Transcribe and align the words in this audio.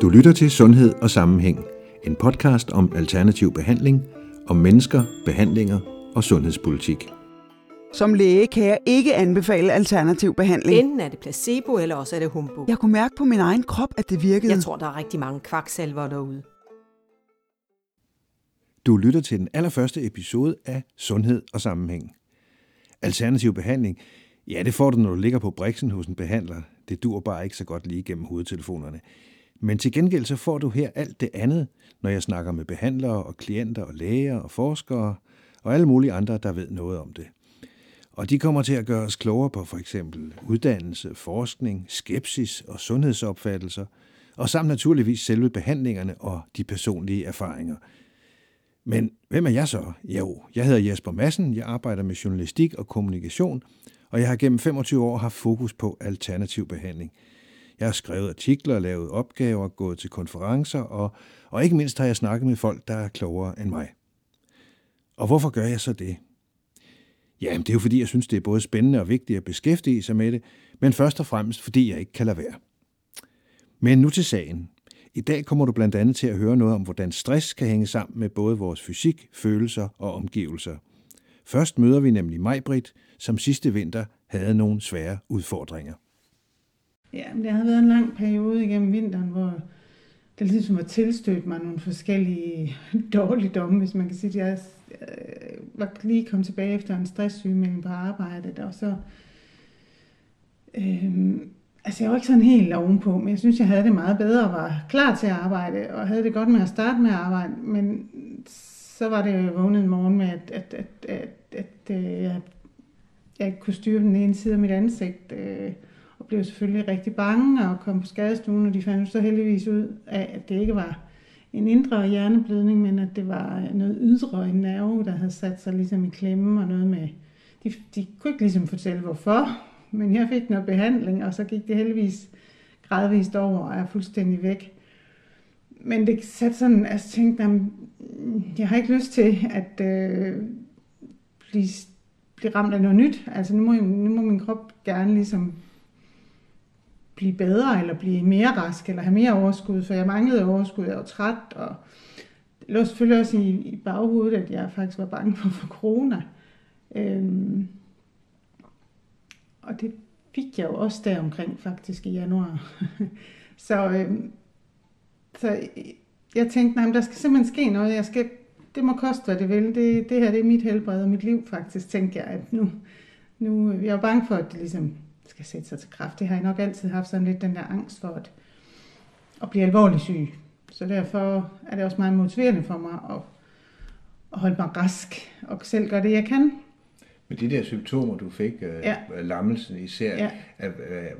Du 0.00 0.08
lytter 0.08 0.32
til 0.32 0.50
Sundhed 0.50 0.94
og 1.02 1.10
Sammenhæng, 1.10 1.64
en 2.04 2.16
podcast 2.16 2.70
om 2.70 2.92
alternativ 2.96 3.52
behandling, 3.52 4.02
om 4.46 4.56
mennesker, 4.56 5.02
behandlinger 5.24 5.80
og 6.16 6.24
sundhedspolitik. 6.24 7.08
Som 7.92 8.14
læge 8.14 8.46
kan 8.46 8.64
jeg 8.64 8.78
ikke 8.86 9.14
anbefale 9.14 9.72
alternativ 9.72 10.34
behandling. 10.34 10.78
Enten 10.78 11.00
er 11.00 11.08
det 11.08 11.18
placebo, 11.18 11.78
eller 11.78 11.96
også 11.96 12.16
er 12.16 12.20
det 12.20 12.30
humbug. 12.30 12.68
Jeg 12.68 12.78
kunne 12.78 12.92
mærke 12.92 13.14
på 13.18 13.24
min 13.24 13.40
egen 13.40 13.62
krop, 13.62 13.88
at 13.98 14.10
det 14.10 14.22
virkede. 14.22 14.52
Jeg 14.52 14.62
tror, 14.62 14.76
der 14.76 14.86
er 14.86 14.96
rigtig 14.96 15.20
mange 15.20 15.40
kvaksalver 15.40 16.08
derude. 16.08 16.42
Du 18.86 18.96
lytter 18.96 19.20
til 19.20 19.38
den 19.38 19.48
allerførste 19.52 20.06
episode 20.06 20.56
af 20.64 20.82
Sundhed 20.96 21.42
og 21.52 21.60
Sammenhæng. 21.60 22.12
Alternativ 23.02 23.54
behandling, 23.54 23.98
ja, 24.48 24.62
det 24.62 24.74
får 24.74 24.90
du, 24.90 24.98
når 24.98 25.10
du 25.10 25.16
ligger 25.16 25.38
på 25.38 25.50
briksen 25.50 25.90
hos 25.90 26.06
en 26.06 26.14
behandler. 26.14 26.62
Det 26.88 27.02
dur 27.02 27.20
bare 27.20 27.44
ikke 27.44 27.56
så 27.56 27.64
godt 27.64 27.86
lige 27.86 28.02
gennem 28.02 28.24
hovedtelefonerne. 28.24 29.00
Men 29.60 29.78
til 29.78 29.92
gengæld 29.92 30.24
så 30.24 30.36
får 30.36 30.58
du 30.58 30.68
her 30.68 30.90
alt 30.94 31.20
det 31.20 31.30
andet, 31.34 31.68
når 32.02 32.10
jeg 32.10 32.22
snakker 32.22 32.52
med 32.52 32.64
behandlere 32.64 33.22
og 33.22 33.36
klienter 33.36 33.82
og 33.82 33.94
læger 33.94 34.38
og 34.38 34.50
forskere 34.50 35.14
og 35.62 35.74
alle 35.74 35.86
mulige 35.86 36.12
andre, 36.12 36.38
der 36.38 36.52
ved 36.52 36.70
noget 36.70 36.98
om 36.98 37.12
det. 37.12 37.26
Og 38.12 38.30
de 38.30 38.38
kommer 38.38 38.62
til 38.62 38.72
at 38.72 38.86
gøre 38.86 39.02
os 39.02 39.16
klogere 39.16 39.50
på 39.50 39.64
for 39.64 39.76
eksempel 39.76 40.34
uddannelse, 40.48 41.14
forskning, 41.14 41.86
skepsis 41.88 42.60
og 42.68 42.80
sundhedsopfattelser, 42.80 43.86
og 44.36 44.48
samt 44.48 44.68
naturligvis 44.68 45.20
selve 45.20 45.50
behandlingerne 45.50 46.14
og 46.20 46.40
de 46.56 46.64
personlige 46.64 47.24
erfaringer. 47.24 47.76
Men 48.84 49.10
hvem 49.28 49.46
er 49.46 49.50
jeg 49.50 49.68
så? 49.68 49.92
Jo, 50.04 50.42
jeg 50.54 50.64
hedder 50.64 50.80
Jesper 50.80 51.12
Madsen, 51.12 51.54
jeg 51.54 51.64
arbejder 51.66 52.02
med 52.02 52.14
journalistik 52.14 52.74
og 52.74 52.86
kommunikation, 52.86 53.62
og 54.10 54.20
jeg 54.20 54.28
har 54.28 54.36
gennem 54.36 54.58
25 54.58 55.04
år 55.04 55.16
haft 55.16 55.34
fokus 55.34 55.72
på 55.72 55.96
alternativ 56.00 56.68
behandling– 56.68 57.12
jeg 57.80 57.88
har 57.88 57.92
skrevet 57.92 58.28
artikler, 58.28 58.78
lavet 58.78 59.10
opgaver, 59.10 59.68
gået 59.68 59.98
til 59.98 60.10
konferencer, 60.10 60.80
og, 60.80 61.12
og 61.50 61.64
ikke 61.64 61.76
mindst 61.76 61.98
har 61.98 62.06
jeg 62.06 62.16
snakket 62.16 62.48
med 62.48 62.56
folk, 62.56 62.88
der 62.88 62.94
er 62.94 63.08
klogere 63.08 63.60
end 63.60 63.70
mig. 63.70 63.88
Og 65.16 65.26
hvorfor 65.26 65.50
gør 65.50 65.66
jeg 65.66 65.80
så 65.80 65.92
det? 65.92 66.16
Jamen, 67.40 67.60
det 67.60 67.68
er 67.68 67.72
jo 67.72 67.78
fordi, 67.78 67.98
jeg 68.00 68.08
synes, 68.08 68.26
det 68.26 68.36
er 68.36 68.40
både 68.40 68.60
spændende 68.60 69.00
og 69.00 69.08
vigtigt 69.08 69.36
at 69.36 69.44
beskæftige 69.44 70.02
sig 70.02 70.16
med 70.16 70.32
det, 70.32 70.42
men 70.80 70.92
først 70.92 71.20
og 71.20 71.26
fremmest 71.26 71.62
fordi 71.62 71.90
jeg 71.90 72.00
ikke 72.00 72.12
kan 72.12 72.26
lade 72.26 72.38
være. 72.38 72.54
Men 73.80 73.98
nu 73.98 74.10
til 74.10 74.24
sagen. 74.24 74.70
I 75.14 75.20
dag 75.20 75.44
kommer 75.44 75.64
du 75.64 75.72
blandt 75.72 75.94
andet 75.94 76.16
til 76.16 76.26
at 76.26 76.36
høre 76.36 76.56
noget 76.56 76.74
om, 76.74 76.82
hvordan 76.82 77.12
stress 77.12 77.54
kan 77.54 77.68
hænge 77.68 77.86
sammen 77.86 78.18
med 78.18 78.28
både 78.28 78.58
vores 78.58 78.80
fysik, 78.80 79.28
følelser 79.32 79.88
og 79.98 80.14
omgivelser. 80.14 80.76
Først 81.46 81.78
møder 81.78 82.00
vi 82.00 82.10
nemlig 82.10 82.40
Majbrit, 82.40 82.92
som 83.18 83.38
sidste 83.38 83.72
vinter 83.72 84.04
havde 84.26 84.54
nogle 84.54 84.80
svære 84.80 85.18
udfordringer. 85.28 85.94
Ja, 87.12 87.34
men 87.34 87.44
det 87.44 87.52
havde 87.52 87.66
været 87.66 87.78
en 87.78 87.88
lang 87.88 88.16
periode 88.16 88.64
igennem 88.64 88.92
vinteren, 88.92 89.28
hvor 89.28 89.60
det 90.38 90.46
ligesom 90.46 90.76
var 90.76 90.82
tilstødt 90.82 91.46
mig 91.46 91.58
nogle 91.58 91.78
forskellige 91.78 92.76
dårligdomme, 93.14 93.78
hvis 93.78 93.94
man 93.94 94.06
kan 94.06 94.16
sige. 94.16 94.32
det. 94.32 94.38
Jeg 94.38 94.58
øh, 95.00 95.58
var 95.74 95.92
lige 96.02 96.24
kommet 96.24 96.46
tilbage 96.46 96.74
efter 96.74 96.96
en 96.96 97.06
stresssygemelding 97.06 97.82
på 97.82 97.88
arbejdet, 97.88 98.58
og 98.58 98.74
så... 98.74 98.94
Øhm, 100.74 101.50
altså, 101.84 102.04
jeg 102.04 102.10
var 102.10 102.16
ikke 102.16 102.26
sådan 102.26 102.42
helt 102.42 102.72
ovenpå, 102.74 103.18
men 103.18 103.28
jeg 103.28 103.38
synes, 103.38 103.58
jeg 103.58 103.68
havde 103.68 103.84
det 103.84 103.92
meget 103.92 104.18
bedre 104.18 104.44
og 104.44 104.52
var 104.52 104.84
klar 104.88 105.16
til 105.16 105.26
at 105.26 105.32
arbejde, 105.32 105.94
og 105.94 106.08
havde 106.08 106.22
det 106.22 106.34
godt 106.34 106.48
med 106.48 106.60
at 106.60 106.68
starte 106.68 107.00
med 107.00 107.10
at 107.10 107.16
arbejde, 107.16 107.52
men 107.62 108.08
så 108.96 109.08
var 109.08 109.22
det 109.22 109.46
jo 109.46 109.52
vågnet 109.52 109.82
en 109.82 109.88
morgen 109.88 110.16
med, 110.16 110.28
at, 110.28 110.50
at, 110.50 110.74
at, 110.74 111.06
at, 111.08 111.28
at, 111.52 111.66
at 111.86 112.22
jeg, 112.22 112.40
jeg 113.38 113.46
ikke 113.46 113.60
kunne 113.60 113.74
styre 113.74 114.00
den 114.00 114.16
ene 114.16 114.34
side 114.34 114.54
af 114.54 114.60
mit 114.60 114.70
ansigt. 114.70 115.32
Øh, 115.32 115.72
blev 116.28 116.44
selvfølgelig 116.44 116.88
rigtig 116.88 117.14
bange 117.14 117.68
og 117.68 117.80
kom 117.80 118.00
på 118.00 118.06
skadestuen, 118.06 118.66
og 118.66 118.74
de 118.74 118.82
fandt 118.82 119.08
så 119.08 119.20
heldigvis 119.20 119.68
ud 119.68 119.96
af, 120.06 120.30
at 120.34 120.48
det 120.48 120.60
ikke 120.60 120.74
var 120.74 120.98
en 121.52 121.68
indre 121.68 122.08
hjerneblødning, 122.08 122.80
men 122.80 122.98
at 122.98 123.16
det 123.16 123.28
var 123.28 123.68
noget 123.74 123.98
ydre, 124.00 124.48
en 124.48 124.60
nerve, 124.60 125.04
der 125.04 125.10
havde 125.10 125.30
sat 125.30 125.62
sig 125.62 125.72
ligesom 125.72 126.04
i 126.04 126.08
klemme 126.08 126.60
og 126.60 126.68
noget 126.68 126.86
med... 126.86 127.08
De, 127.64 127.72
de 127.94 128.06
kunne 128.20 128.30
ikke 128.30 128.42
ligesom 128.42 128.66
fortælle 128.66 129.00
hvorfor, 129.00 129.46
men 129.90 130.14
jeg 130.14 130.28
fik 130.28 130.50
noget 130.50 130.66
behandling, 130.66 131.24
og 131.24 131.34
så 131.34 131.44
gik 131.44 131.68
det 131.68 131.76
heldigvis 131.76 132.30
gradvist 132.88 133.36
over 133.36 133.58
og 133.58 133.74
er 133.74 133.86
fuldstændig 133.86 134.42
væk. 134.42 134.72
Men 135.80 136.06
det 136.06 136.24
satte 136.24 136.56
sådan, 136.56 136.86
altså 136.86 137.10
tænkte 137.10 137.42
jeg, 137.42 137.60
jeg 138.58 138.68
har 138.68 138.76
ikke 138.76 138.94
lyst 138.94 139.12
til 139.12 139.38
at 139.50 139.80
øh, 139.80 140.36
blive, 141.50 141.68
blive 142.36 142.54
ramt 142.54 142.74
af 142.74 142.80
noget 142.80 142.96
nyt. 142.96 143.24
Altså 143.34 143.56
nu 143.56 143.62
må, 143.62 143.72
nu 143.72 144.14
må 144.14 144.22
min 144.22 144.40
krop 144.40 144.84
gerne 144.84 145.14
ligesom 145.14 145.52
blive 147.16 147.32
bedre, 147.32 147.80
eller 147.80 147.94
blive 147.94 148.22
mere 148.22 148.48
rask, 148.48 148.88
eller 148.88 149.02
have 149.02 149.14
mere 149.14 149.32
overskud, 149.32 149.82
for 149.82 149.94
jeg 149.94 150.06
manglede 150.06 150.44
overskud, 150.44 150.86
jeg 150.86 150.96
var 150.96 151.02
træt, 151.02 151.52
og 151.54 151.74
det 152.60 152.68
lå 152.68 152.84
selvfølgelig 152.84 153.20
også 153.20 153.36
i, 153.36 153.48
i 153.50 153.76
baghovedet, 153.76 154.36
at 154.36 154.50
jeg 154.50 154.70
faktisk 154.74 154.98
var 154.98 155.06
bange 155.06 155.36
for, 155.36 155.48
for 155.48 155.66
corona. 155.66 156.22
Øhm, 156.94 157.68
og 159.62 159.80
det 159.80 159.94
fik 160.34 160.58
jeg 160.58 160.64
jo 160.64 160.74
også 160.74 161.00
der 161.04 161.18
omkring 161.18 161.58
faktisk 161.60 162.06
i 162.06 162.10
januar. 162.10 162.76
så, 163.56 163.88
øhm, 163.88 164.32
så 165.38 165.60
jeg 166.34 166.50
tænkte, 166.50 166.80
nej, 166.80 166.92
der 166.92 167.00
skal 167.00 167.16
simpelthen 167.16 167.54
ske 167.54 167.70
noget. 167.70 167.94
Jeg 167.94 168.04
skal, 168.04 168.30
det 168.74 168.84
må 168.84 168.92
koste, 168.92 169.24
hvad 169.24 169.36
det 169.36 169.48
vil. 169.48 169.74
Det, 169.74 170.08
det 170.08 170.20
her 170.20 170.30
det 170.30 170.40
er 170.40 170.44
mit 170.44 170.62
helbred 170.62 171.02
og 171.02 171.08
mit 171.08 171.24
liv 171.24 171.46
faktisk, 171.46 171.88
tænkte 171.88 172.18
jeg. 172.18 172.26
At 172.26 172.52
nu, 172.52 172.70
nu, 173.38 173.72
jeg 173.72 173.94
var 173.94 174.00
bange 174.00 174.26
for, 174.28 174.34
at 174.34 174.52
det 174.52 174.60
ligesom 174.60 174.94
skal 175.36 175.46
sætte 175.46 175.68
sig 175.68 175.78
til 175.78 175.90
kraft. 175.90 176.18
Det 176.18 176.28
har 176.28 176.34
jeg 176.36 176.44
nok 176.44 176.58
altid 176.58 176.88
haft 176.88 177.08
sådan 177.08 177.26
lidt 177.26 177.40
den 177.40 177.54
der 177.54 177.62
angst 177.62 178.00
for 178.00 178.08
at, 178.08 178.30
at 179.42 179.50
blive 179.50 179.64
alvorligt 179.64 180.02
syg. 180.02 180.28
Så 180.72 180.86
derfor 180.86 181.50
er 181.66 181.76
det 181.76 181.84
også 181.84 181.96
meget 181.98 182.14
motiverende 182.14 182.62
for 182.62 182.78
mig 182.78 182.98
at, 183.10 183.22
at 184.32 184.38
holde 184.38 184.56
mig 184.58 184.76
rask 184.76 185.14
og 185.42 185.60
selv 185.62 185.90
gøre 185.90 186.02
det, 186.02 186.12
jeg 186.12 186.24
kan. 186.24 186.52
Men 187.28 187.38
de 187.38 187.50
der 187.50 187.62
symptomer, 187.62 188.16
du 188.16 188.30
fik, 188.30 188.52
øh, 188.62 188.80
ja. 188.82 188.96
lammelsen 189.22 189.78
især, 189.78 190.16
ja. 190.16 190.30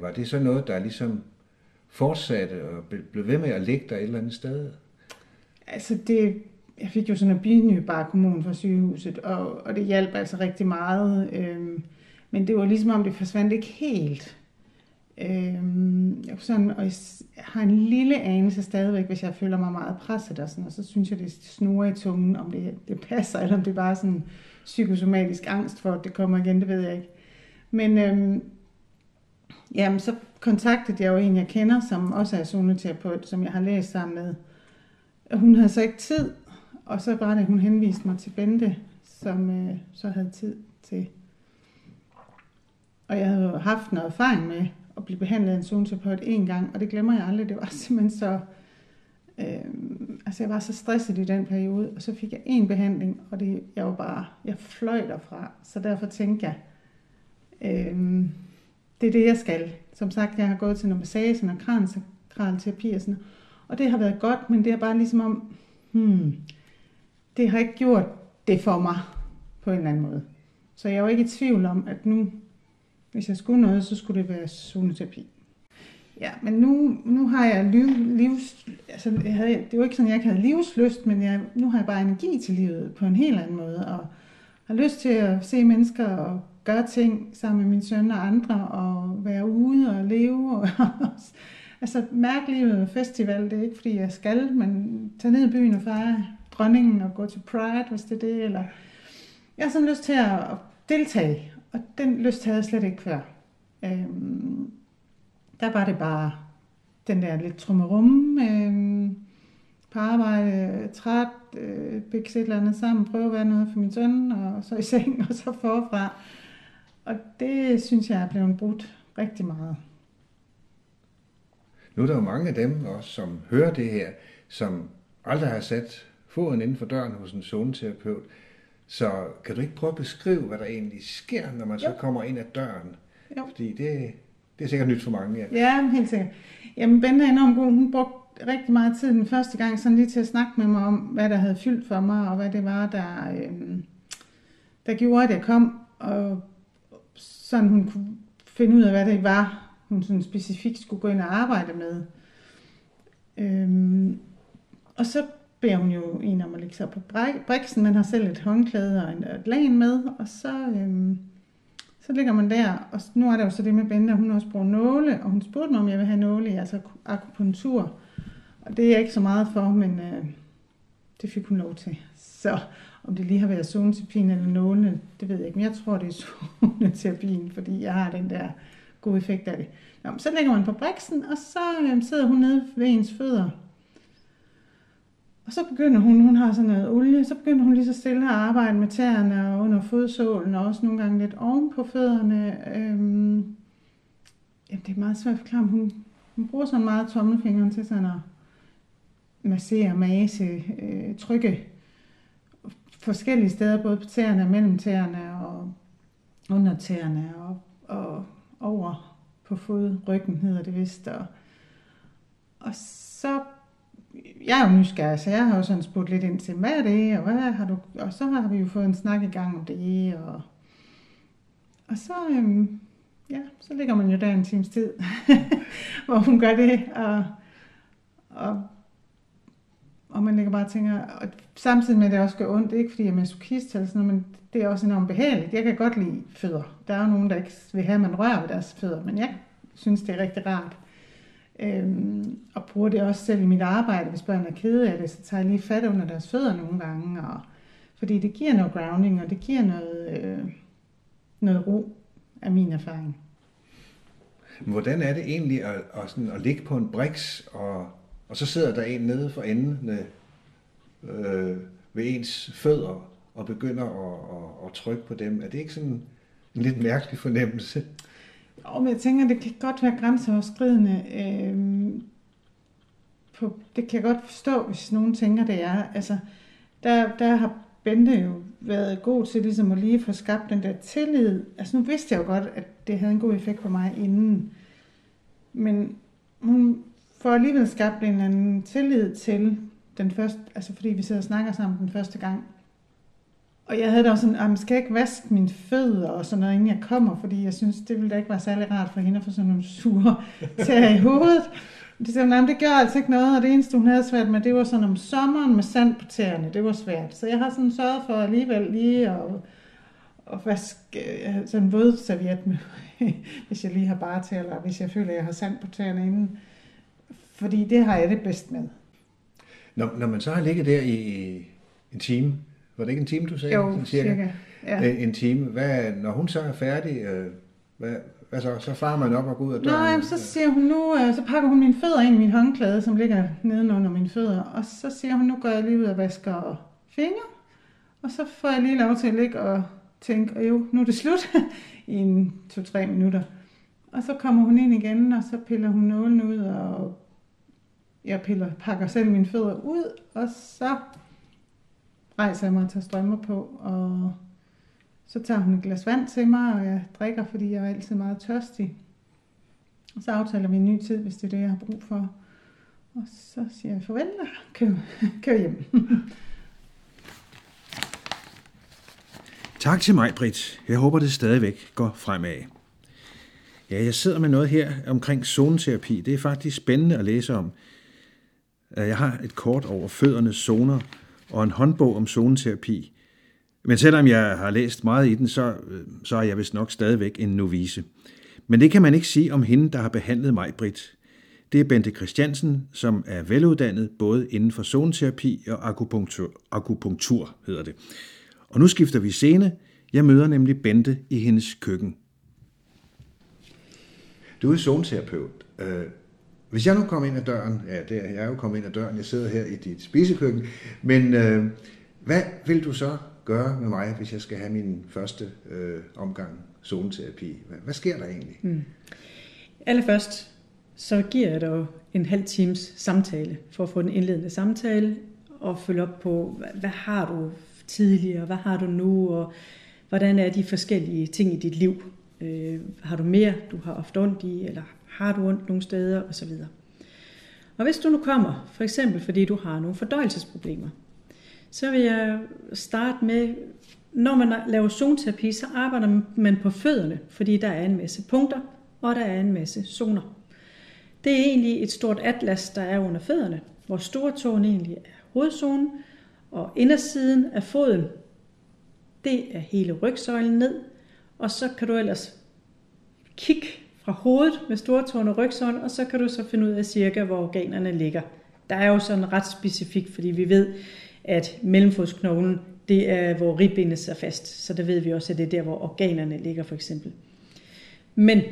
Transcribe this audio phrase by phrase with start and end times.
[0.00, 1.22] var det så noget, der ligesom
[1.88, 4.70] fortsatte og blev ved med at ligge der et eller andet sted?
[5.66, 6.42] Altså det,
[6.80, 11.30] jeg fik jo sådan en binybarkhormon fra sygehuset, og, og det hjalp altså rigtig meget.
[11.32, 11.84] Øhm,
[12.36, 14.36] men det var ligesom om, det forsvandt ikke helt.
[15.18, 16.92] Øhm, jeg, sådan, og jeg
[17.36, 20.84] har en lille anelse stadigvæk, hvis jeg føler mig meget presset og sådan, og så
[20.84, 23.96] synes jeg, det snurrer i tungen, om det, det passer, eller om det er bare
[23.96, 24.24] sådan
[24.64, 27.08] psykosomatisk angst for, at det kommer igen, det ved jeg ikke.
[27.70, 28.42] Men øhm,
[29.74, 33.60] jamen, så kontaktede jeg jo en, jeg kender, som også er zoneterapeut, som jeg har
[33.60, 34.34] læst sammen med.
[35.38, 36.32] Hun havde så ikke tid,
[36.86, 41.08] og så var det, hun henviste mig til Bente, som øh, så havde tid til
[43.08, 46.70] og jeg havde haft noget erfaring med at blive behandlet af en zoneterapeut en gang,
[46.74, 47.48] og det glemmer jeg aldrig.
[47.48, 48.40] Det var simpelthen så...
[49.38, 49.46] Øh,
[50.26, 53.40] altså jeg var så stresset i den periode, og så fik jeg en behandling, og
[53.40, 55.50] det, jeg var bare, jeg fløj derfra.
[55.62, 56.54] Så derfor tænkte jeg,
[57.60, 58.24] øh,
[59.00, 59.72] det er det, jeg skal.
[59.92, 61.82] Som sagt, jeg har gået til noget massage og
[62.28, 63.18] kralterapi og sådan
[63.68, 65.54] og det har været godt, men det er bare ligesom om,
[65.92, 66.36] hmm,
[67.36, 68.04] det har ikke gjort
[68.46, 68.96] det for mig
[69.62, 70.22] på en eller anden måde.
[70.74, 72.32] Så jeg var ikke i tvivl om, at nu
[73.16, 75.26] hvis jeg skulle noget, så skulle det være zoneterapi.
[76.20, 77.86] Ja, men nu, nu har jeg liv,
[78.16, 78.66] livs...
[78.88, 81.70] Altså, jeg havde, det var ikke sådan, at jeg ikke havde livslyst, men jeg, nu
[81.70, 84.06] har jeg bare energi til livet på en helt anden måde, og
[84.66, 88.68] har lyst til at se mennesker og gøre ting sammen med min søn og andre,
[88.68, 90.68] og være ude og leve, og
[91.80, 95.74] altså mærke livet festival, det er ikke fordi jeg skal, men tage ned i byen
[95.74, 98.64] og fejre dronningen og gå til Pride, hvis det er det, eller
[99.58, 100.40] jeg har sådan lyst til at
[100.88, 103.20] deltage, og den lyst havde jeg slet ikke før.
[103.84, 104.70] Øhm,
[105.60, 106.32] der var det bare
[107.06, 109.16] den der lidt trummerum øhm,
[109.90, 113.92] på arbejde, træt, øh, bygge et eller andet sammen, prøve at være noget for min
[113.92, 116.20] søn, og så i seng, og så forfra.
[117.04, 119.76] Og det synes jeg er blevet brudt rigtig meget.
[121.94, 124.10] Nu er der jo mange af dem også, som hører det her,
[124.48, 124.88] som
[125.24, 128.22] aldrig har sat foden inden for døren hos en zoneterapeut.
[128.86, 129.10] Så
[129.44, 131.84] kan du ikke prøve at beskrive, hvad der egentlig sker, når man jo.
[131.84, 132.96] så kommer ind ad døren?
[133.36, 133.46] Jo.
[133.50, 134.12] Fordi det,
[134.58, 135.38] det er sikkert nyt for mange.
[135.38, 136.28] Ja, ja helt sikkert.
[136.76, 137.64] Jamen, Bente er enormt god.
[137.64, 140.84] Hun brugte rigtig meget tid den første gang sådan lige til at snakke med mig
[140.84, 143.84] om, hvad der havde fyldt for mig, og hvad det var, der, øhm,
[144.86, 145.80] der gjorde, at jeg kom.
[145.98, 146.40] Og
[147.14, 148.16] sådan hun kunne
[148.46, 152.02] finde ud af, hvad det var, hun sådan specifikt skulle gå ind og arbejde med.
[153.36, 154.18] Øhm,
[154.94, 155.26] og så
[155.66, 157.00] beder hun jo en om at lægge sig på
[157.46, 161.18] briksen, man har selv et håndklæde og et lagen med, og så, øhm,
[162.00, 164.46] så ligger man der, og nu er der jo så det med Bente, hun også
[164.48, 167.92] bruger nåle, og hun spurgte mig, om jeg vil have nåle i, altså akupunktur.
[168.60, 170.24] Og det er jeg ikke så meget for, men øh,
[171.22, 171.98] det fik hun lov til.
[172.16, 172.58] Så
[173.04, 175.98] om det lige har været zoneterapien eller nålene, det ved jeg ikke, men jeg tror,
[175.98, 176.26] det er
[176.60, 178.48] zoneterapien, fordi jeg har den der
[179.00, 179.66] gode effekt af det.
[180.04, 183.50] Nå, så lægger man på briksen, og så øh, sidder hun nede ved ens fødder,
[185.46, 188.28] og så begynder hun, hun har sådan noget olie, så begynder hun lige så stille
[188.28, 192.68] at arbejde med tæerne og under fodsålen, og også nogle gange lidt oven på fødderne.
[192.76, 193.56] Øhm,
[194.70, 195.92] jamen, det er meget svært at forklare, hun,
[196.36, 198.20] hun bruger sådan meget tommelfingeren til sådan at
[199.42, 201.66] massere, mase, øh, trykke
[202.98, 205.72] forskellige steder, både på tæerne, mellem tæerne og
[206.50, 208.24] under tæerne og, og
[208.60, 211.08] over på fodryggen, hedder det vist.
[211.08, 211.26] Og,
[212.60, 213.40] og så
[214.46, 216.82] jeg er jo nysgerrig, så jeg har jo sådan spurgt lidt ind til, hvad er
[216.82, 219.56] det, og, hvad har du, og så har vi jo fået en snak i gang
[219.56, 220.42] om det, og,
[221.88, 222.80] og så, øhm,
[223.30, 224.92] ja, så ligger man jo der en times tid,
[226.06, 227.24] hvor hun gør det, og,
[228.30, 228.62] og,
[230.08, 232.90] og man ligger bare og tænker, og samtidig med at det også gør ondt, ikke
[232.90, 235.52] fordi jeg er masochist eller sådan noget, men det er også enormt behageligt.
[235.52, 236.62] Jeg kan godt lide fødder.
[236.88, 239.18] Der er jo nogen, der ikke vil have, at man rører ved deres fødder, men
[239.18, 239.34] jeg
[239.74, 240.78] synes, det er rigtig rart.
[241.58, 244.10] Øhm, og bruger det også selv i mit arbejde.
[244.10, 246.78] Hvis børn er kede af det, så tager jeg lige fat under deres fødder nogle
[246.78, 247.20] gange.
[247.20, 247.40] Og,
[247.98, 250.38] fordi det giver noget grounding, og det giver noget, øh,
[251.40, 251.96] noget ro
[252.42, 253.16] af min erfaring.
[254.60, 257.88] Hvordan er det egentlig at, at, sådan, at ligge på en briks, og,
[258.28, 259.90] og så sidder der en nede for enden
[261.02, 261.56] øh,
[261.92, 265.42] ved ens fødder og begynder at, at, at trykke på dem?
[265.42, 266.02] Er det ikke sådan
[266.54, 267.84] en lidt mærkelig fornemmelse?
[268.64, 271.04] Og men jeg tænker, det kan godt være grænseoverskridende.
[271.14, 272.00] Øh,
[273.38, 275.82] på, det kan jeg godt forstå, hvis nogen tænker, det er.
[275.94, 276.18] Altså,
[276.82, 280.72] der, der har Bente jo været god til ligesom at lige få skabt den der
[280.72, 281.44] tillid.
[281.58, 284.50] Altså nu vidste jeg jo godt, at det havde en god effekt på mig inden.
[285.52, 285.96] Men
[286.40, 286.84] hun
[287.20, 289.58] får alligevel skabt en eller anden tillid til
[289.98, 292.44] den første, altså fordi vi sidder og snakker sammen den første gang.
[293.66, 296.54] Og jeg havde da også sådan, at skal ikke vaske mine fødder og sådan noget,
[296.54, 299.18] inden jeg kommer, fordi jeg synes, det ville da ikke være særlig rart for hende
[299.18, 300.16] at få sådan nogle sure
[300.66, 301.42] tæer i hovedet.
[301.98, 304.40] Det sagde hun, det gør altså ikke noget, og det eneste, hun havde svært med,
[304.40, 306.50] det var sådan om sommeren med sand på tæerne.
[306.54, 307.16] Det var svært.
[307.16, 309.20] Så jeg har sådan sørget for alligevel lige at,
[310.32, 312.56] at vaske øh, sådan en vådserviet med,
[313.48, 315.66] hvis jeg lige har bare tæer, eller hvis jeg føler, at jeg har sand på
[315.66, 316.38] tæerne inden.
[317.34, 318.68] Fordi det har jeg det bedst med.
[319.74, 321.36] Når, når man så har ligget der i
[321.92, 322.34] en time,
[322.76, 323.54] var det ikke en time, du sagde?
[323.54, 324.08] Jo, cirka.
[324.08, 324.28] cirka.
[324.66, 324.88] Ja.
[324.88, 325.46] Øh, en time.
[325.46, 327.26] Hvad, når hun så er færdig, øh,
[327.76, 327.94] hvad,
[328.30, 328.58] hvad så?
[328.58, 329.76] Så farer man op og går ud af døren?
[329.76, 332.82] Nej, så siger hun nu, øh, så pakker hun mine fødder ind i min håndklæde,
[332.82, 334.42] som ligger nedenunder mine fødder.
[334.42, 337.26] Og så siger hun, nu går jeg lige ud og vasker fingre.
[338.02, 339.62] Og så får jeg lige lov til at ligge og
[340.00, 341.28] tænke, og jo, nu er det slut
[341.86, 343.22] i en to-tre minutter.
[343.92, 346.98] Og så kommer hun ind igen, og så piller hun nålen ud, og
[348.04, 350.76] jeg piller, pakker selv mine fødder ud, og så
[352.18, 354.12] rejser jeg mig og tager strømmer på, og
[355.06, 357.96] så tager hun et glas vand til mig, og jeg drikker, fordi jeg er altid
[357.96, 358.76] meget tørstig.
[359.96, 362.10] Og så aftaler vi en ny tid, hvis det er det, jeg har brug for.
[362.94, 364.76] Og så siger jeg farvel og kører,
[365.22, 365.64] kører hjem.
[369.58, 370.60] tak til mig, Britt.
[370.68, 372.42] Jeg håber, det stadigvæk går fremad.
[373.70, 376.00] Ja, jeg sidder med noget her omkring zoneterapi.
[376.00, 377.52] Det er faktisk spændende at læse om.
[378.76, 380.80] Jeg har et kort over føddernes zoner,
[381.30, 382.92] og en håndbog om zoneterapi.
[383.64, 385.54] Men selvom jeg har læst meget i den, så,
[386.04, 387.84] så er jeg vist nok stadigvæk en novice.
[388.46, 390.96] Men det kan man ikke sige om hende, der har behandlet mig, Britt.
[391.52, 397.62] Det er Bente Christiansen, som er veluddannet både inden for zoneterapi og akupunktur, akupunktur hedder
[397.62, 397.74] det.
[398.48, 399.52] Og nu skifter vi scene.
[399.92, 401.96] Jeg møder nemlig Bente i hendes køkken.
[404.42, 405.30] Du er zoneterapeut.
[405.58, 405.84] Øh,
[406.50, 408.66] hvis jeg nu kom ind ad døren, ja, det er, jeg er jo kommet ind
[408.66, 410.46] ad døren, jeg sidder her i dit spisekøkken,
[410.82, 411.44] men øh,
[412.04, 416.30] hvad vil du så gøre med mig, hvis jeg skal have min første øh, omgang
[416.64, 417.36] zoneterapi?
[417.48, 418.38] Hvad, hvad sker der egentlig?
[418.42, 418.64] Mm.
[419.66, 420.30] Allerførst,
[420.76, 424.96] så giver jeg dig en halv times samtale, for at få den indledende samtale,
[425.40, 427.30] og følge op på, hvad, hvad har du
[427.66, 429.32] tidligere, hvad har du nu, og
[429.88, 431.82] hvordan er de forskellige ting i dit liv.
[432.20, 434.62] Øh, har du mere, du har ofte ondt i, eller
[434.96, 436.28] har du ondt nogle steder, osv.
[437.56, 440.68] Og hvis du nu kommer, for eksempel fordi du har nogle fordøjelsesproblemer,
[441.50, 442.20] så vil jeg
[442.52, 443.34] starte med,
[443.92, 448.40] når man laver zoneterapi, så arbejder man på fødderne, fordi der er en masse punkter,
[448.80, 450.16] og der er en masse zoner.
[451.04, 455.70] Det er egentlig et stort atlas, der er under fødderne, hvor stortåen egentlig er hovedzonen,
[456.30, 457.84] og indersiden af foden,
[459.04, 460.60] det er hele rygsøjlen ned,
[461.18, 462.20] og så kan du ellers
[463.16, 463.46] kigge
[463.86, 467.04] fra hovedet med stortåen og rygsøjlen, og så kan du så finde ud af cirka,
[467.04, 468.00] hvor organerne ligger.
[468.50, 470.54] Der er jo sådan ret specifikt, fordi vi ved,
[471.04, 474.44] at mellemfodsknoglen, det er, hvor ribbenet sidder fast.
[474.46, 476.92] Så der ved vi også, at det er der, hvor organerne ligger for eksempel.
[477.94, 478.22] Men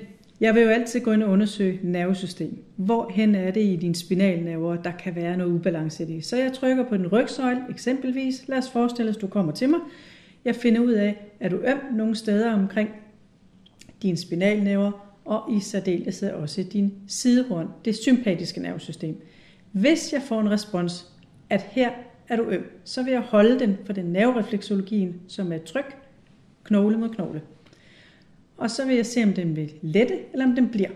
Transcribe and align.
jeg 0.41 0.55
vil 0.55 0.63
jo 0.63 0.69
altid 0.69 1.01
gå 1.01 1.13
ind 1.13 1.23
og 1.23 1.31
undersøge 1.31 1.81
nervesystem. 1.83 2.59
Hvor 2.77 3.11
hen 3.15 3.35
er 3.35 3.51
det 3.51 3.63
i 3.63 3.77
din 3.77 3.95
spinalnerver, 3.95 4.77
der 4.77 4.93
kan 4.93 5.15
være 5.15 5.37
noget 5.37 5.53
ubalance 5.53 6.03
i 6.03 6.07
det. 6.07 6.25
Så 6.25 6.37
jeg 6.37 6.53
trykker 6.53 6.89
på 6.89 6.97
den 6.97 7.07
rygsøjle 7.07 7.61
eksempelvis. 7.71 8.45
Lad 8.49 8.59
os 8.59 8.71
forestille 8.71 9.11
os, 9.11 9.17
du 9.17 9.27
kommer 9.27 9.53
til 9.53 9.69
mig. 9.69 9.81
Jeg 10.45 10.55
finder 10.55 10.81
ud 10.81 10.93
af, 10.93 11.17
er 11.41 11.49
du 11.49 11.57
øm 11.57 11.95
nogle 11.97 12.17
steder 12.17 12.53
omkring 12.53 12.91
din 14.03 14.17
spinalnerver, 14.17 15.04
og 15.25 15.53
i 15.53 15.61
særdeleshed 15.61 16.31
også 16.31 16.63
din 16.63 16.95
sidehorn, 17.09 17.69
det 17.85 17.97
sympatiske 17.97 18.61
nervesystem. 18.61 19.21
Hvis 19.73 20.13
jeg 20.13 20.23
får 20.29 20.41
en 20.41 20.51
respons, 20.51 21.13
at 21.51 21.63
her 21.63 21.91
er 22.29 22.37
du 22.37 22.43
øm, 22.43 22.65
så 22.85 23.03
vil 23.03 23.13
jeg 23.13 23.21
holde 23.21 23.59
den 23.59 23.77
for 23.87 23.93
den 23.93 24.05
nerverefleksologien, 24.05 25.21
som 25.29 25.53
er 25.53 25.59
tryk, 25.59 25.97
knogle 26.65 26.99
mod 26.99 27.09
knogle. 27.09 27.43
Og 28.57 28.71
så 28.71 28.87
vil 28.87 28.97
jeg 28.97 29.07
se, 29.07 29.23
om 29.23 29.33
den 29.33 29.57
vil 29.57 29.73
lette, 29.83 30.19
eller 30.33 30.47
om 30.47 30.55
den 30.55 30.69
bliver. 30.69 30.91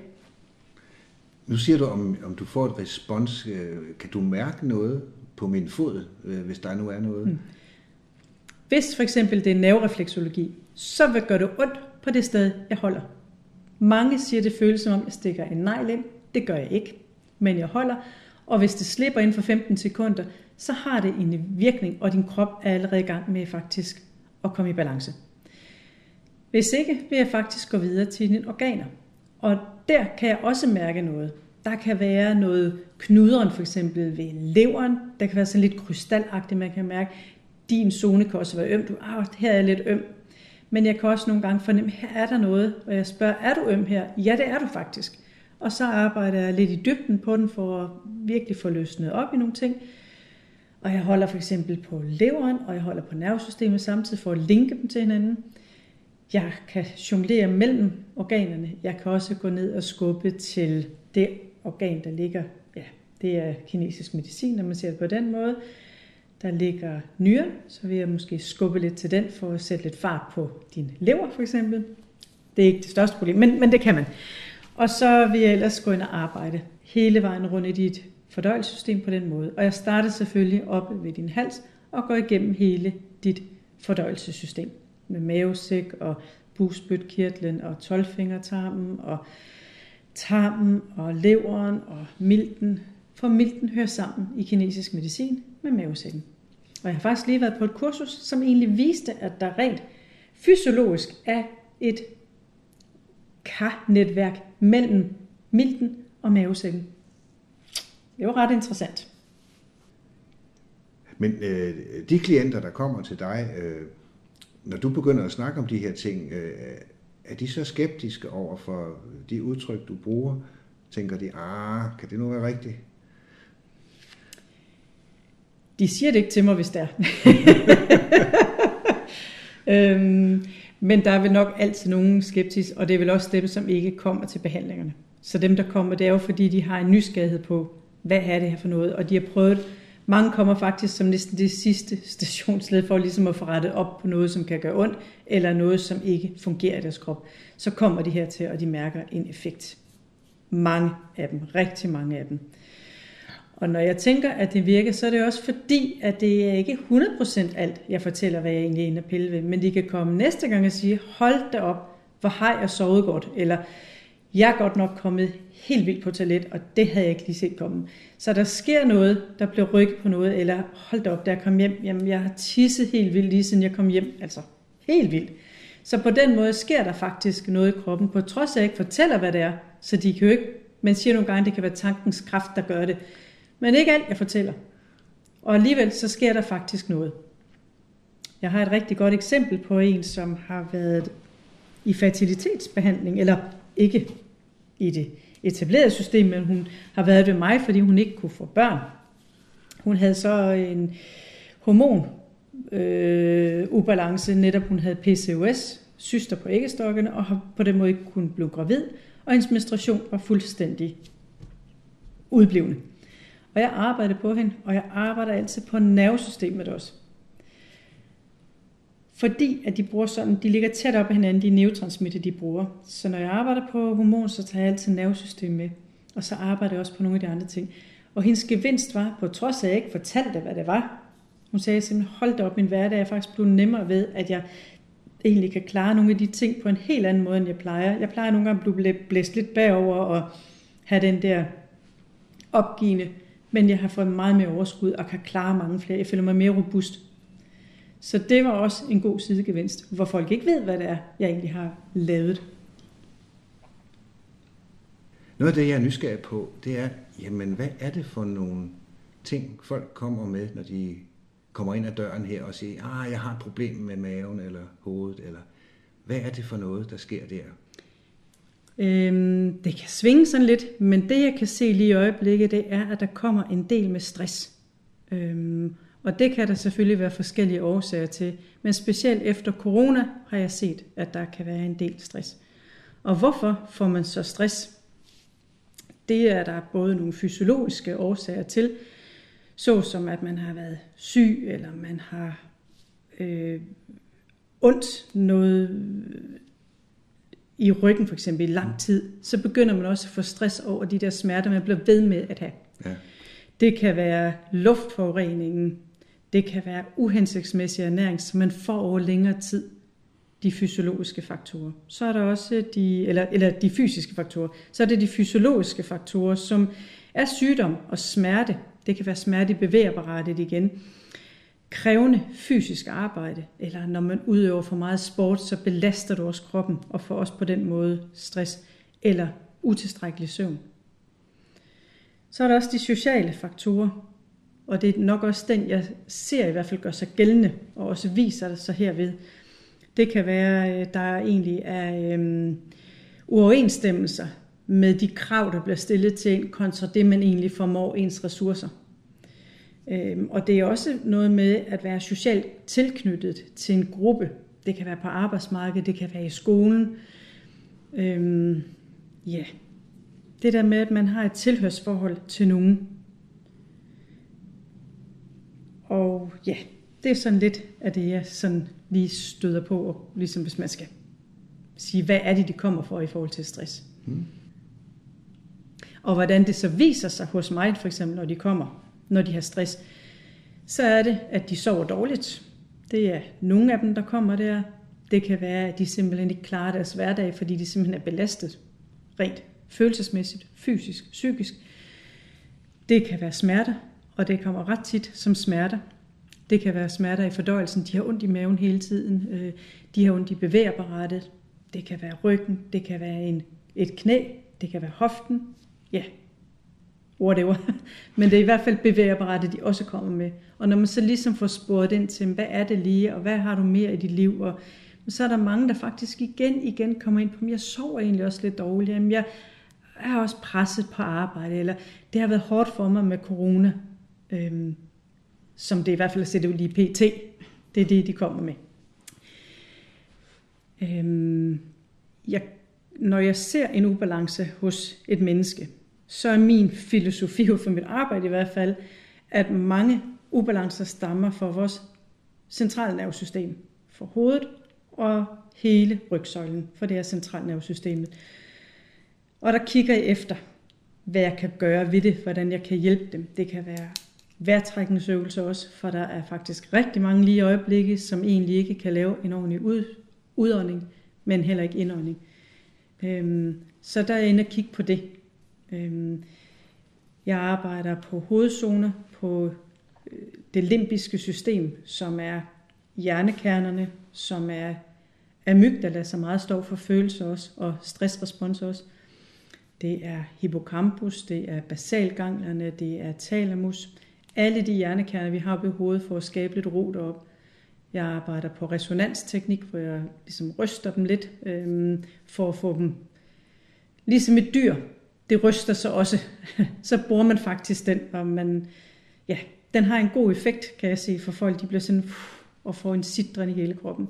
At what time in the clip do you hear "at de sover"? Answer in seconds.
381.30-381.84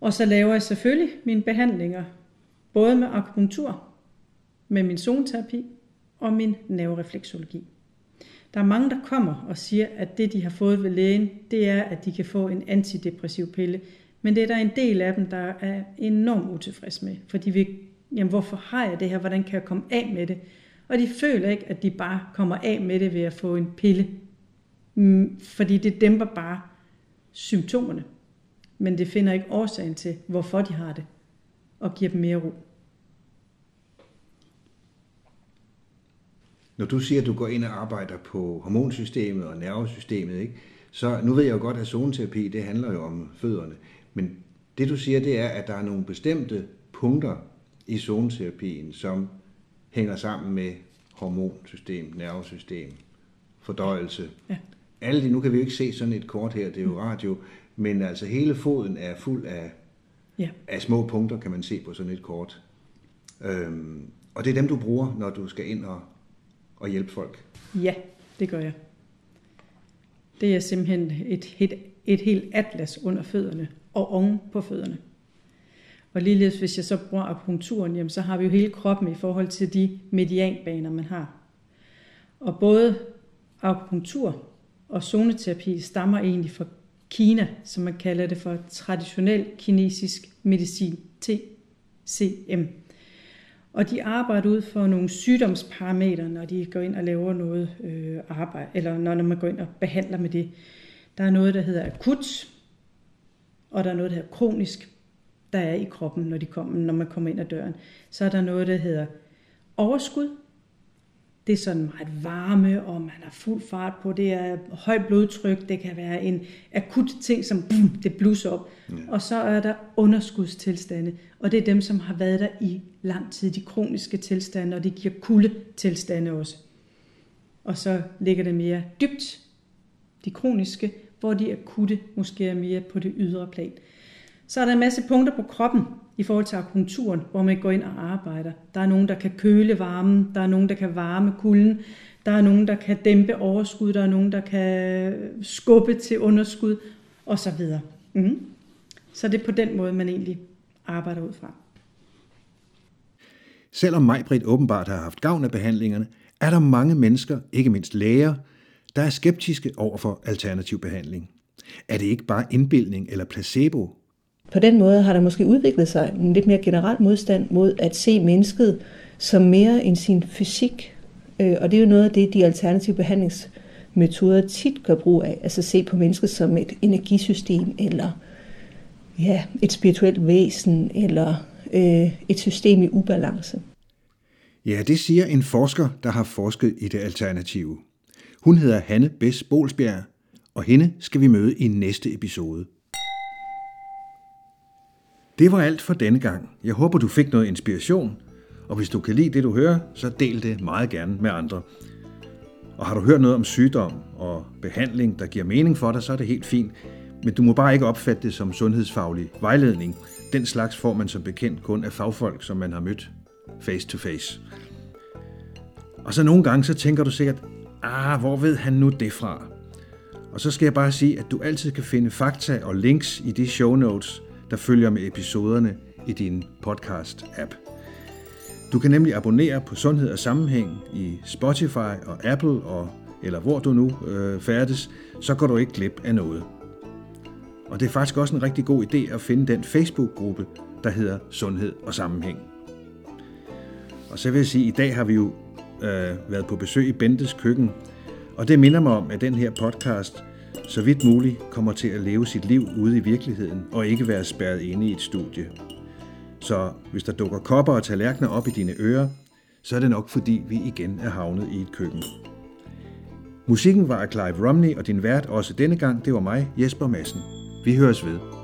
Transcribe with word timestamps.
Og 0.00 0.12
så 0.12 0.24
laver 0.24 0.52
jeg 0.52 0.62
selvfølgelig 0.62 1.10
mine 1.24 1.42
behandlinger, 1.42 2.04
både 2.72 2.96
med 2.96 3.08
akupunktur, 3.12 3.84
med 4.68 4.82
min 4.82 4.98
zoneterapi 4.98 5.66
og 6.18 6.32
min 6.32 6.56
nerverefleksologi. 6.68 7.64
Der 8.54 8.60
er 8.60 8.64
mange, 8.64 8.90
der 8.90 8.96
kommer 9.04 9.46
og 9.48 9.58
siger, 9.58 9.86
at 9.96 10.18
det, 10.18 10.32
de 10.32 10.42
har 10.42 10.50
fået 10.50 10.82
ved 10.82 10.90
lægen, 10.90 11.30
det 11.50 11.68
er, 11.68 11.82
at 11.82 12.04
de 12.04 12.12
kan 12.12 12.24
få 12.24 12.48
en 12.48 12.64
antidepressiv 12.68 13.52
pille. 13.52 13.80
Men 14.22 14.34
det 14.34 14.42
er 14.42 14.46
der 14.46 14.56
en 14.56 14.70
del 14.76 15.02
af 15.02 15.14
dem, 15.14 15.26
der 15.26 15.52
er 15.60 15.82
enormt 15.98 16.50
utilfreds 16.50 17.02
med, 17.02 17.16
for 17.28 17.38
de 17.38 17.52
vil, 17.52 17.66
jamen 18.16 18.30
hvorfor 18.30 18.56
har 18.56 18.84
jeg 18.84 19.00
det 19.00 19.10
her, 19.10 19.18
hvordan 19.18 19.44
kan 19.44 19.54
jeg 19.54 19.64
komme 19.64 19.82
af 19.90 20.10
med 20.14 20.26
det? 20.26 20.38
Og 20.88 20.98
de 20.98 21.08
føler 21.20 21.50
ikke, 21.50 21.68
at 21.68 21.82
de 21.82 21.90
bare 21.90 22.20
kommer 22.34 22.56
af 22.56 22.80
med 22.80 23.00
det 23.00 23.14
ved 23.14 23.22
at 23.22 23.32
få 23.32 23.56
en 23.56 23.72
pille, 23.76 24.08
mm, 24.94 25.40
fordi 25.40 25.78
det 25.78 26.00
dæmper 26.00 26.26
bare 26.34 26.60
symptomerne. 27.32 28.04
Men 28.78 28.98
det 28.98 29.08
finder 29.08 29.32
ikke 29.32 29.46
årsagen 29.50 29.94
til, 29.94 30.16
hvorfor 30.26 30.62
de 30.62 30.74
har 30.74 30.92
det, 30.92 31.04
og 31.80 31.94
giver 31.94 32.10
dem 32.10 32.20
mere 32.20 32.36
ro. 32.36 32.54
Når 36.76 36.86
du 36.86 36.98
siger, 36.98 37.20
at 37.20 37.26
du 37.26 37.34
går 37.34 37.48
ind 37.48 37.64
og 37.64 37.82
arbejder 37.82 38.16
på 38.16 38.60
hormonsystemet 38.64 39.46
og 39.46 39.56
nervesystemet, 39.56 40.34
ikke? 40.34 40.54
så 40.90 41.20
nu 41.22 41.34
ved 41.34 41.44
jeg 41.44 41.52
jo 41.52 41.58
godt, 41.58 41.76
at 41.76 41.86
zoneterapi, 41.86 42.48
det 42.48 42.62
handler 42.62 42.92
jo 42.92 43.04
om 43.04 43.30
fødderne. 43.34 43.74
Men 44.14 44.36
det 44.78 44.88
du 44.88 44.96
siger, 44.96 45.20
det 45.20 45.40
er, 45.40 45.48
at 45.48 45.66
der 45.66 45.74
er 45.74 45.82
nogle 45.82 46.04
bestemte 46.04 46.66
punkter 46.92 47.36
i 47.88 47.98
zoneterapien, 47.98 48.92
som 48.92 49.28
hænger 49.90 50.16
sammen 50.16 50.54
med 50.54 50.72
hormonsystem, 51.12 52.12
nervesystem, 52.16 52.92
fordøjelse. 53.60 54.30
Ja. 54.50 54.56
Alle 55.00 55.22
de, 55.22 55.30
nu 55.30 55.40
kan 55.40 55.52
vi 55.52 55.56
jo 55.56 55.60
ikke 55.60 55.74
se 55.74 55.92
sådan 55.92 56.12
et 56.12 56.26
kort 56.26 56.54
her, 56.54 56.66
det 56.66 56.78
er 56.78 56.82
jo 56.82 57.00
radio, 57.00 57.36
men 57.76 58.02
altså 58.02 58.26
hele 58.26 58.54
foden 58.54 58.96
er 58.96 59.16
fuld 59.16 59.44
af, 59.44 59.70
ja. 60.38 60.48
af 60.68 60.82
små 60.82 61.06
punkter, 61.06 61.40
kan 61.40 61.50
man 61.50 61.62
se 61.62 61.80
på 61.80 61.94
sådan 61.94 62.12
et 62.12 62.22
kort. 62.22 62.62
Øhm, 63.44 64.06
og 64.34 64.44
det 64.44 64.50
er 64.50 64.54
dem, 64.54 64.68
du 64.68 64.76
bruger, 64.76 65.16
når 65.18 65.30
du 65.30 65.48
skal 65.48 65.68
ind 65.68 65.84
og, 65.84 66.00
og 66.76 66.88
hjælpe 66.88 67.12
folk? 67.12 67.44
Ja, 67.74 67.94
det 68.38 68.48
gør 68.48 68.60
jeg. 68.60 68.72
Det 70.40 70.56
er 70.56 70.60
simpelthen 70.60 71.12
et, 71.26 71.56
et, 71.58 71.74
et 72.06 72.20
helt 72.20 72.44
atlas 72.52 72.98
under 73.02 73.22
fødderne 73.22 73.68
og 73.94 74.12
oven 74.12 74.40
på 74.52 74.60
fødderne. 74.60 74.98
Og 76.12 76.22
ligeledes, 76.22 76.58
hvis 76.58 76.76
jeg 76.76 76.84
så 76.84 76.98
bruger 77.10 77.24
akupunkturen, 77.24 77.96
jamen, 77.96 78.10
så 78.10 78.20
har 78.20 78.36
vi 78.36 78.44
jo 78.44 78.50
hele 78.50 78.70
kroppen 78.70 79.12
i 79.12 79.14
forhold 79.14 79.48
til 79.48 79.72
de 79.72 79.98
medianbaner, 80.10 80.90
man 80.90 81.04
har. 81.04 81.34
Og 82.40 82.58
både 82.58 82.98
akupunktur 83.62 84.42
og 84.88 85.02
zoneterapi 85.02 85.80
stammer 85.80 86.18
egentlig 86.18 86.50
fra 86.50 86.64
Kina, 87.10 87.48
som 87.64 87.82
man 87.82 87.96
kalder 87.98 88.26
det 88.26 88.38
for 88.38 88.58
traditionel 88.68 89.46
kinesisk 89.58 90.28
medicin, 90.42 91.00
TCM. 91.20 92.62
Og 93.72 93.90
de 93.90 94.04
arbejder 94.04 94.48
ud 94.48 94.62
for 94.62 94.86
nogle 94.86 95.08
sygdomsparametre, 95.08 96.28
når 96.28 96.44
de 96.44 96.66
går 96.66 96.80
ind 96.80 96.96
og 96.96 97.04
laver 97.04 97.32
noget 97.32 97.70
øh, 97.84 98.18
arbejde, 98.28 98.70
eller 98.74 98.98
når 98.98 99.22
man 99.22 99.38
går 99.38 99.48
ind 99.48 99.60
og 99.60 99.66
behandler 99.80 100.18
med 100.18 100.30
det. 100.30 100.50
Der 101.18 101.24
er 101.24 101.30
noget, 101.30 101.54
der 101.54 101.60
hedder 101.60 101.86
akut, 101.86 102.48
og 103.70 103.84
der 103.84 103.90
er 103.90 103.94
noget, 103.94 104.10
der 104.10 104.16
hedder 104.16 104.30
kronisk, 104.30 104.88
der 105.52 105.58
er 105.58 105.74
i 105.74 105.84
kroppen, 105.84 106.24
når, 106.24 106.38
de 106.38 106.46
kommer, 106.46 106.78
når 106.78 106.94
man 106.94 107.06
kommer 107.06 107.30
ind 107.30 107.40
ad 107.40 107.44
døren. 107.44 107.74
Så 108.10 108.24
er 108.24 108.28
der 108.28 108.40
noget, 108.40 108.66
der 108.66 108.76
hedder 108.76 109.06
overskud. 109.76 110.28
Det 111.46 111.52
er 111.52 111.56
sådan 111.56 111.82
meget 111.82 112.24
varme, 112.24 112.84
og 112.84 113.00
man 113.00 113.10
har 113.22 113.30
fuld 113.30 113.62
fart 113.62 113.92
på. 114.02 114.12
Det 114.12 114.32
er 114.32 114.56
højt 114.72 115.06
blodtryk. 115.06 115.68
Det 115.68 115.80
kan 115.80 115.96
være 115.96 116.22
en 116.22 116.42
akut 116.74 117.10
ting, 117.22 117.44
som 117.44 117.62
boom, 117.62 117.88
det 118.02 118.14
blusser 118.14 118.50
op. 118.50 118.68
Ja. 118.90 118.94
Og 119.08 119.22
så 119.22 119.36
er 119.36 119.60
der 119.60 119.74
underskudstilstande. 119.96 121.16
Og 121.40 121.50
det 121.50 121.58
er 121.58 121.64
dem, 121.64 121.80
som 121.80 122.00
har 122.00 122.14
været 122.14 122.40
der 122.40 122.48
i 122.60 122.80
lang 123.02 123.32
tid. 123.32 123.50
De 123.50 123.60
kroniske 123.60 124.16
tilstande, 124.16 124.76
og 124.76 124.84
det 124.84 124.94
giver 124.94 125.14
kuldetilstande 125.20 126.32
også. 126.32 126.56
Og 127.64 127.78
så 127.78 128.02
ligger 128.20 128.44
det 128.44 128.54
mere 128.54 128.82
dybt, 129.00 129.40
de 130.24 130.30
kroniske, 130.30 130.92
hvor 131.20 131.34
de 131.34 131.52
akutte 131.52 131.98
måske 132.14 132.48
er 132.48 132.54
mere 132.54 132.80
på 132.80 132.98
det 132.98 133.12
ydre 133.16 133.48
plan. 133.52 133.72
Så 134.48 134.60
er 134.60 134.64
der 134.64 134.72
en 134.72 134.78
masse 134.78 135.02
punkter 135.08 135.36
på 135.36 135.42
kroppen 135.42 135.82
i 136.16 136.22
forhold 136.22 136.44
til 136.44 136.56
akupunkturen, 136.56 137.20
hvor 137.30 137.42
man 137.42 137.60
går 137.60 137.70
ind 137.70 137.82
og 137.82 138.10
arbejder. 138.12 138.52
Der 138.74 138.80
er 138.80 138.86
nogen, 138.86 139.08
der 139.08 139.14
kan 139.14 139.30
køle 139.36 139.78
varmen, 139.78 140.30
der 140.34 140.40
er 140.40 140.46
nogen, 140.46 140.68
der 140.68 140.74
kan 140.74 140.94
varme 140.94 141.32
kulden, 141.38 141.80
der 142.26 142.32
er 142.32 142.40
nogen, 142.40 142.68
der 142.68 142.74
kan 142.74 142.96
dæmpe 143.04 143.36
overskud, 143.36 143.92
der 143.92 144.02
er 144.02 144.06
nogen, 144.06 144.32
der 144.32 144.40
kan 144.40 145.14
skubbe 145.42 145.94
til 145.94 146.18
underskud, 146.18 146.76
og 147.26 147.38
så 147.38 147.50
videre. 147.58 147.80
Mm. 148.12 148.46
Så 149.12 149.28
det 149.28 149.40
er 149.40 149.44
på 149.44 149.50
den 149.50 149.76
måde, 149.76 149.92
man 149.92 150.08
egentlig 150.08 150.38
arbejder 150.86 151.22
ud 151.22 151.32
fra. 151.32 151.52
Selvom 153.72 154.02
Majbrit 154.02 154.44
åbenbart 154.44 154.88
har 154.88 154.96
haft 154.96 155.20
gavn 155.20 155.44
af 155.44 155.50
behandlingerne, 155.50 156.06
er 156.40 156.50
der 156.50 156.58
mange 156.58 156.94
mennesker, 156.94 157.40
ikke 157.52 157.70
mindst 157.70 157.94
læger, 157.94 158.34
der 158.96 159.02
er 159.02 159.10
skeptiske 159.10 159.72
over 159.76 159.96
for 159.96 160.20
alternativ 160.24 160.80
behandling. 160.80 161.30
Er 161.88 161.98
det 161.98 162.06
ikke 162.06 162.24
bare 162.24 162.44
indbildning 162.50 163.08
eller 163.10 163.24
placebo, 163.24 163.97
på 164.52 164.58
den 164.58 164.78
måde 164.78 165.02
har 165.02 165.12
der 165.12 165.20
måske 165.20 165.46
udviklet 165.46 165.88
sig 165.88 166.12
en 166.20 166.32
lidt 166.32 166.46
mere 166.46 166.58
generel 166.58 166.96
modstand 167.00 167.46
mod 167.50 167.74
at 167.78 167.96
se 167.96 168.20
mennesket 168.20 168.78
som 169.18 169.42
mere 169.42 169.84
end 169.84 169.96
sin 169.96 170.22
fysik. 170.22 170.94
Øh, 171.40 171.56
og 171.60 171.70
det 171.70 171.76
er 171.76 171.80
jo 171.80 171.88
noget 171.88 172.04
af 172.04 172.10
det, 172.10 172.34
de 172.34 172.44
alternative 172.44 172.96
behandlingsmetoder 172.96 174.46
tit 174.48 174.82
gør 174.82 174.94
brug 174.94 175.22
af. 175.24 175.40
Altså 175.42 175.62
se 175.62 175.82
på 175.82 175.96
mennesket 175.96 176.30
som 176.30 176.56
et 176.56 176.72
energisystem, 176.82 177.74
eller 177.78 178.20
ja, 179.18 179.44
et 179.62 179.72
spirituelt 179.72 180.26
væsen, 180.26 180.90
eller 180.94 181.34
øh, 181.72 182.12
et 182.28 182.38
system 182.38 182.82
i 182.82 182.88
ubalance. 182.92 183.60
Ja, 184.66 184.82
det 184.86 184.98
siger 184.98 185.26
en 185.26 185.42
forsker, 185.42 185.88
der 186.02 186.10
har 186.10 186.24
forsket 186.24 186.74
i 186.78 186.88
det 186.88 186.98
alternative. 186.98 187.78
Hun 188.42 188.58
hedder 188.58 188.80
Hanne 188.80 189.08
Bess 189.08 189.44
Bolsbjerg, 189.44 190.02
og 190.54 190.62
hende 190.62 190.92
skal 190.98 191.20
vi 191.20 191.26
møde 191.26 191.54
i 191.54 191.68
næste 191.68 192.14
episode. 192.14 192.64
Det 195.38 195.52
var 195.52 195.60
alt 195.60 195.82
for 195.82 195.94
denne 195.94 196.18
gang. 196.18 196.48
Jeg 196.64 196.74
håber, 196.74 196.98
du 196.98 197.08
fik 197.08 197.32
noget 197.32 197.46
inspiration, 197.46 198.16
og 198.68 198.76
hvis 198.76 198.88
du 198.88 199.00
kan 199.00 199.14
lide 199.14 199.30
det, 199.30 199.42
du 199.42 199.54
hører, 199.54 199.78
så 199.94 200.08
del 200.08 200.42
det 200.42 200.60
meget 200.60 200.90
gerne 200.90 201.16
med 201.20 201.30
andre. 201.30 201.62
Og 202.78 202.86
har 202.86 202.94
du 202.94 203.00
hørt 203.00 203.20
noget 203.20 203.36
om 203.36 203.44
sygdom 203.44 203.92
og 204.16 204.46
behandling, 204.62 205.18
der 205.18 205.26
giver 205.26 205.44
mening 205.44 205.76
for 205.76 205.92
dig, 205.92 206.02
så 206.02 206.12
er 206.12 206.16
det 206.16 206.26
helt 206.26 206.46
fint. 206.46 206.72
Men 207.24 207.34
du 207.34 207.42
må 207.42 207.52
bare 207.52 207.72
ikke 207.72 207.86
opfatte 207.86 208.22
det 208.22 208.34
som 208.34 208.52
sundhedsfaglig 208.52 209.30
vejledning. 209.40 209.96
Den 210.32 210.46
slags 210.46 210.76
får 210.76 210.92
man 210.92 211.08
som 211.08 211.22
bekendt 211.22 211.62
kun 211.62 211.84
af 211.84 211.92
fagfolk, 211.92 212.42
som 212.42 212.56
man 212.56 212.72
har 212.72 212.80
mødt 212.80 213.10
face 213.60 213.86
to 213.86 213.98
face. 213.98 214.40
Og 216.04 216.14
så 216.14 216.22
nogle 216.22 216.42
gange, 216.42 216.64
så 216.64 216.74
tænker 216.74 217.04
du 217.04 217.10
sikkert, 217.10 217.42
ah, 217.82 218.20
hvor 218.20 218.36
ved 218.36 218.56
han 218.56 218.72
nu 218.72 218.88
det 218.88 219.12
fra? 219.12 219.42
Og 220.32 220.40
så 220.40 220.50
skal 220.50 220.66
jeg 220.66 220.74
bare 220.74 220.92
sige, 220.92 221.18
at 221.18 221.26
du 221.30 221.40
altid 221.42 221.70
kan 221.70 221.84
finde 221.84 222.10
fakta 222.10 222.60
og 222.62 222.74
links 222.74 223.22
i 223.24 223.32
de 223.32 223.48
show 223.48 223.76
notes, 223.76 224.22
der 224.50 224.56
følger 224.56 224.90
med 224.90 225.06
episoderne 225.06 225.76
i 226.06 226.12
din 226.12 226.44
podcast-app. 226.66 227.54
Du 228.72 228.78
kan 228.78 228.90
nemlig 228.90 229.14
abonnere 229.14 229.60
på 229.60 229.74
Sundhed 229.74 230.10
og 230.10 230.18
Sammenhæng 230.18 230.78
i 230.94 231.18
Spotify 231.24 231.96
og 232.06 232.24
Apple, 232.24 232.50
og, 232.50 232.90
eller 233.22 233.40
hvor 233.40 233.58
du 233.58 233.72
nu 233.72 233.92
øh, 234.06 234.40
færdes, 234.40 234.90
så 235.20 235.34
går 235.34 235.46
du 235.46 235.56
ikke 235.56 235.72
glip 235.72 236.00
af 236.04 236.14
noget. 236.14 236.42
Og 237.66 237.80
det 237.80 237.86
er 237.86 237.90
faktisk 237.90 238.16
også 238.16 238.36
en 238.36 238.42
rigtig 238.42 238.64
god 238.64 238.84
idé 238.84 239.14
at 239.14 239.20
finde 239.20 239.52
den 239.52 239.64
Facebook-gruppe, 239.64 240.46
der 240.84 240.90
hedder 240.90 241.18
Sundhed 241.30 241.72
og 241.82 241.94
Sammenhæng. 241.94 242.38
Og 244.10 244.18
så 244.18 244.30
vil 244.30 244.38
jeg 244.38 244.46
sige, 244.46 244.64
at 244.64 244.68
i 244.68 244.76
dag 244.76 244.94
har 244.94 245.04
vi 245.04 245.14
jo 245.14 245.32
øh, 245.82 246.16
været 246.28 246.46
på 246.48 246.56
besøg 246.56 246.88
i 246.88 246.92
Bentes 246.92 247.32
køkken, 247.32 247.70
og 248.36 248.48
det 248.48 248.58
minder 248.58 248.80
mig 248.80 248.92
om, 248.92 249.10
at 249.10 249.20
den 249.20 249.34
her 249.34 249.50
podcast 249.50 250.24
så 250.68 250.82
vidt 250.82 251.04
muligt 251.04 251.50
kommer 251.50 251.72
til 251.72 251.88
at 251.88 252.00
leve 252.00 252.26
sit 252.26 252.44
liv 252.44 252.68
ude 252.78 252.96
i 252.96 253.00
virkeligheden 253.00 253.64
og 253.72 253.86
ikke 253.86 254.08
være 254.08 254.24
spærret 254.24 254.60
inde 254.60 254.88
i 254.88 254.92
et 254.92 255.00
studie. 255.00 255.50
Så 256.40 256.70
hvis 256.92 257.02
der 257.02 257.12
dukker 257.12 257.38
kopper 257.38 257.72
og 257.72 257.82
tallerkener 257.82 258.28
op 258.28 258.48
i 258.48 258.50
dine 258.50 258.74
ører, 258.78 259.08
så 259.62 259.76
er 259.76 259.80
det 259.80 259.90
nok 259.90 260.08
fordi, 260.08 260.42
vi 260.48 260.60
igen 260.64 261.00
er 261.02 261.10
havnet 261.10 261.48
i 261.52 261.60
et 261.60 261.72
køkken. 261.72 262.02
Musikken 263.46 263.88
var 263.88 263.96
af 263.96 264.12
Clive 264.12 264.48
Romney, 264.48 264.76
og 264.76 264.86
din 264.86 265.02
vært 265.02 265.26
også 265.26 265.52
denne 265.52 265.76
gang, 265.76 266.04
det 266.04 266.14
var 266.14 266.20
mig, 266.20 266.48
Jesper 266.56 266.86
Madsen. 266.86 267.20
Vi 267.64 267.76
høres 267.76 268.06
ved. 268.06 268.37